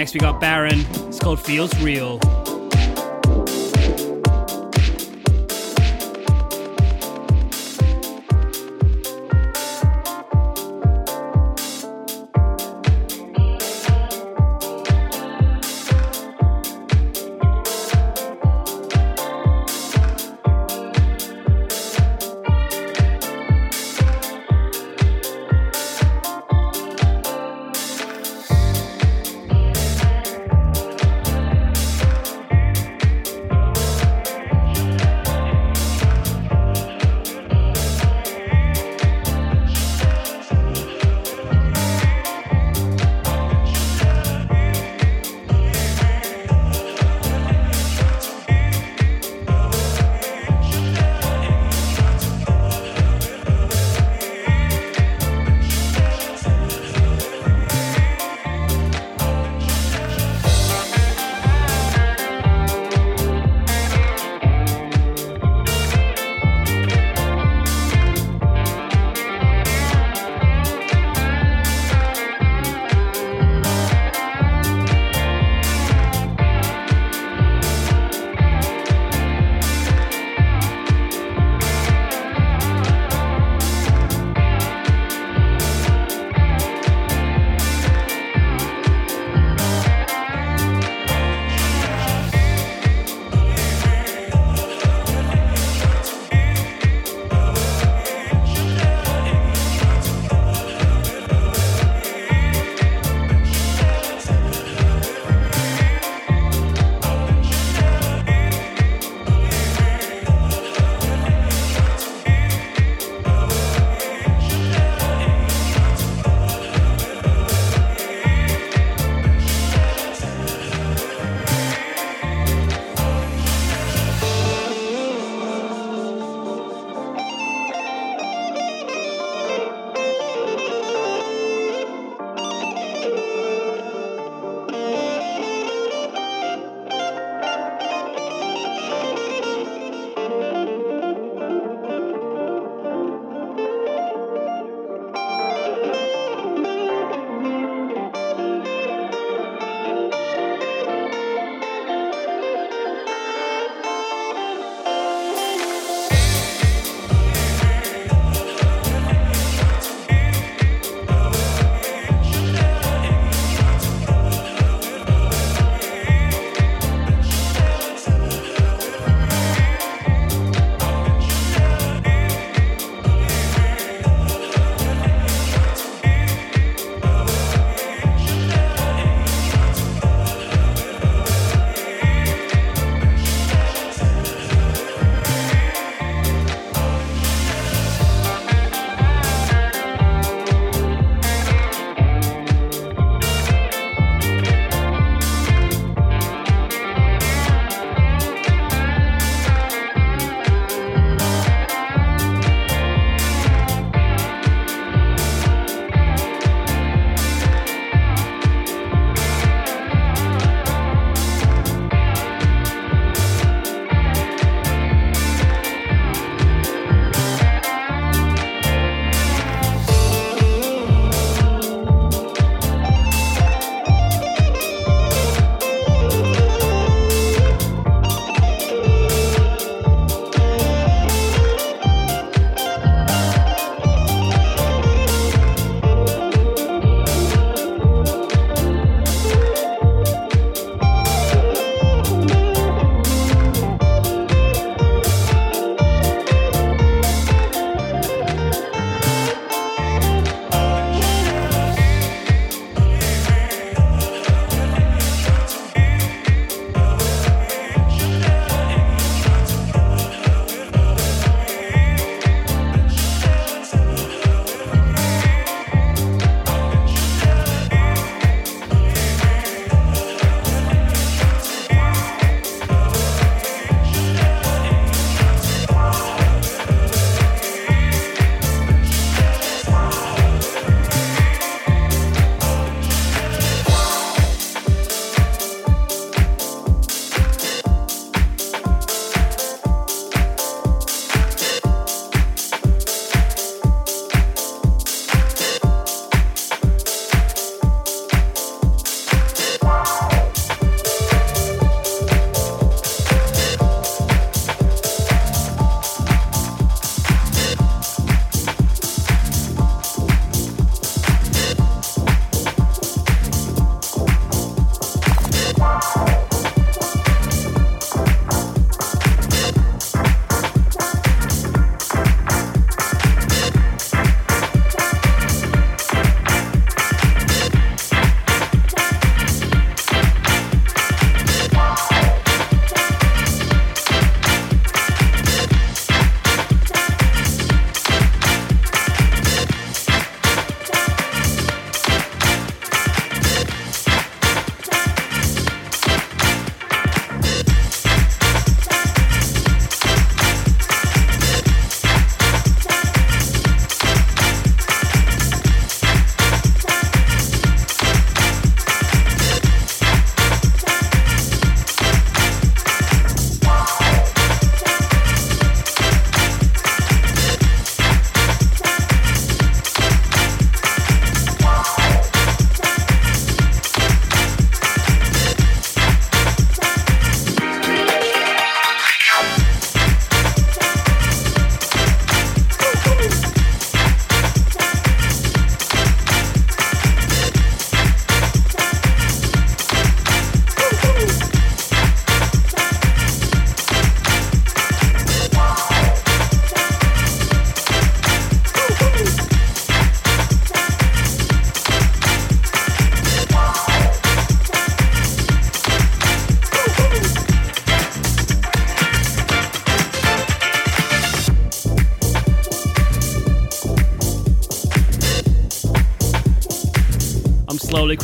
next 0.00 0.14
we 0.14 0.20
got 0.20 0.40
Baron. 0.40 0.80
It's 1.08 1.18
called 1.18 1.38
Feels 1.38 1.78
Real. 1.82 2.29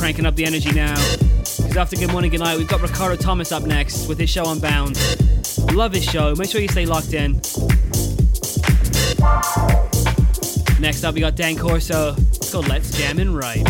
Cranking 0.06 0.24
up 0.24 0.36
the 0.36 0.44
energy 0.44 0.70
now. 0.70 0.94
Because 1.40 1.76
after 1.76 1.96
Good 1.96 2.12
Morning 2.12 2.30
Good 2.30 2.38
Night, 2.38 2.56
we've 2.56 2.68
got 2.68 2.80
Ricardo 2.80 3.16
Thomas 3.16 3.50
up 3.50 3.64
next 3.64 4.06
with 4.06 4.20
his 4.20 4.30
show 4.30 4.48
Unbound. 4.48 4.96
Love 5.74 5.92
his 5.92 6.04
show. 6.04 6.32
Make 6.36 6.48
sure 6.48 6.60
you 6.60 6.68
stay 6.68 6.86
locked 6.86 7.12
in. 7.12 7.32
Next 10.78 11.02
up, 11.02 11.12
we 11.12 11.20
got 11.20 11.34
Dan 11.34 11.56
Corso. 11.56 12.14
It's 12.16 12.52
called 12.52 12.68
Let's 12.68 12.96
Jam 12.96 13.18
and 13.18 13.36
Right. 13.36 13.66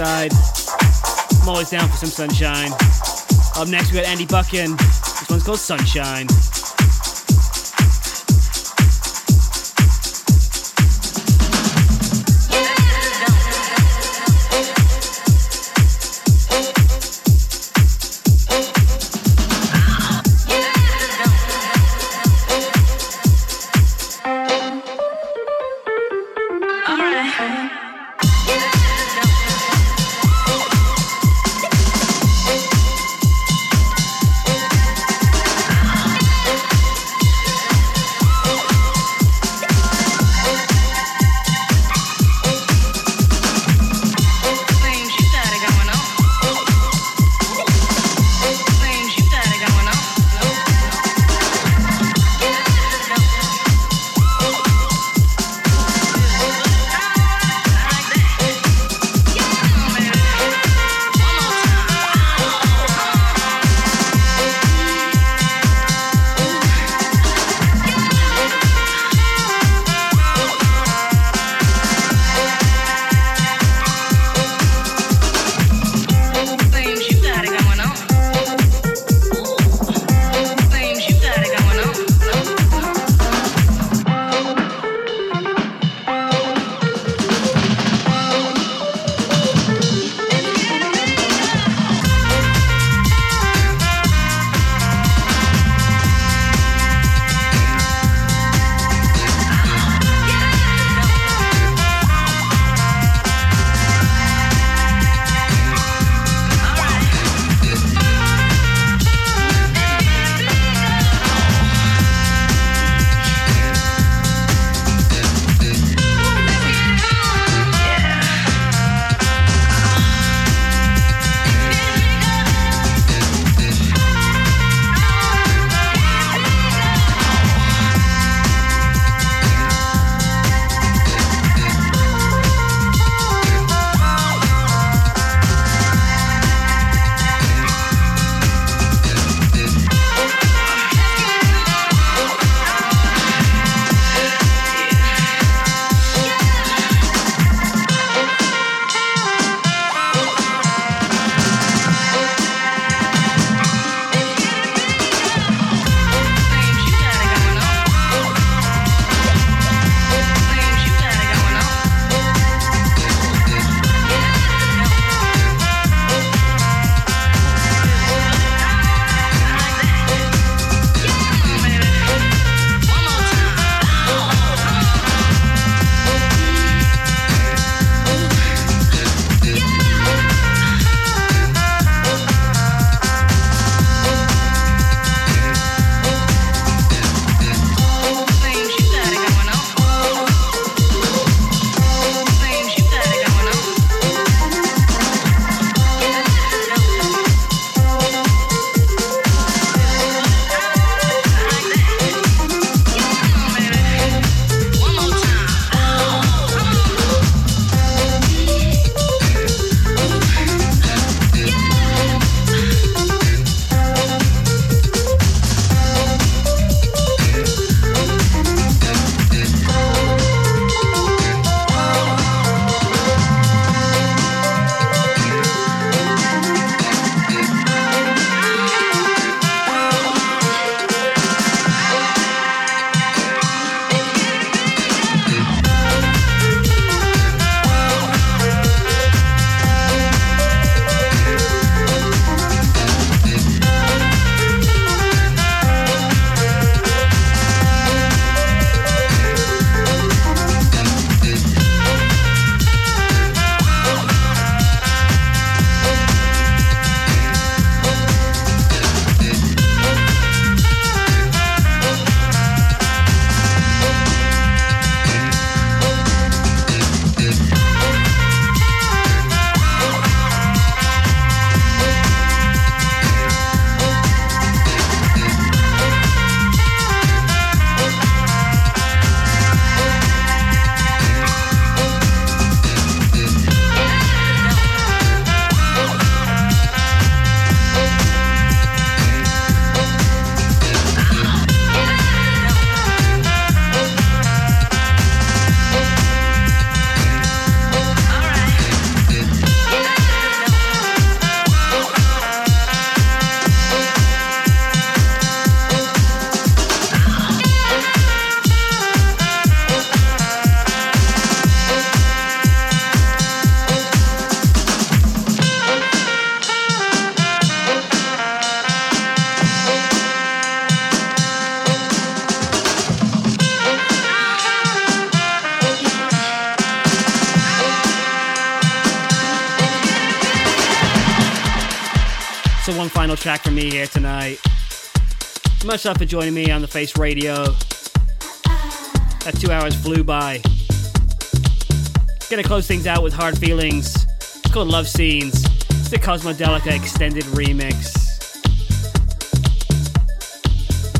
Outside, 0.00 0.32
I'm 1.42 1.48
always 1.48 1.70
down 1.70 1.88
for 1.88 1.96
some 1.96 2.08
sunshine. 2.08 2.72
Up 3.56 3.68
next, 3.68 3.92
we 3.92 3.98
got 3.98 4.06
Andy 4.06 4.26
Buckin. 4.26 4.72
This 4.76 5.26
one's 5.30 5.44
called 5.44 5.58
Sunshine. 5.60 6.26
Much 335.74 335.98
for 335.98 336.04
joining 336.04 336.34
me 336.34 336.52
on 336.52 336.62
the 336.62 336.68
Face 336.68 336.96
Radio. 336.96 337.46
That 339.24 339.34
two 339.40 339.50
hours 339.50 339.74
flew 339.74 340.04
by. 340.04 340.40
Gonna 342.30 342.44
close 342.44 342.68
things 342.68 342.86
out 342.86 343.02
with 343.02 343.12
Hard 343.12 343.36
Feelings. 343.36 344.06
It's 344.20 344.52
called 344.52 344.68
Love 344.68 344.86
Scenes. 344.86 345.44
It's 345.44 345.90
the 345.90 345.98
Cosmodelica 345.98 346.80
extended 346.80 347.24
remix. 347.24 347.90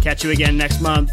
Catch 0.03 0.25
you 0.25 0.33
again 0.33 0.57
next 0.57 0.81
month. 0.81 1.13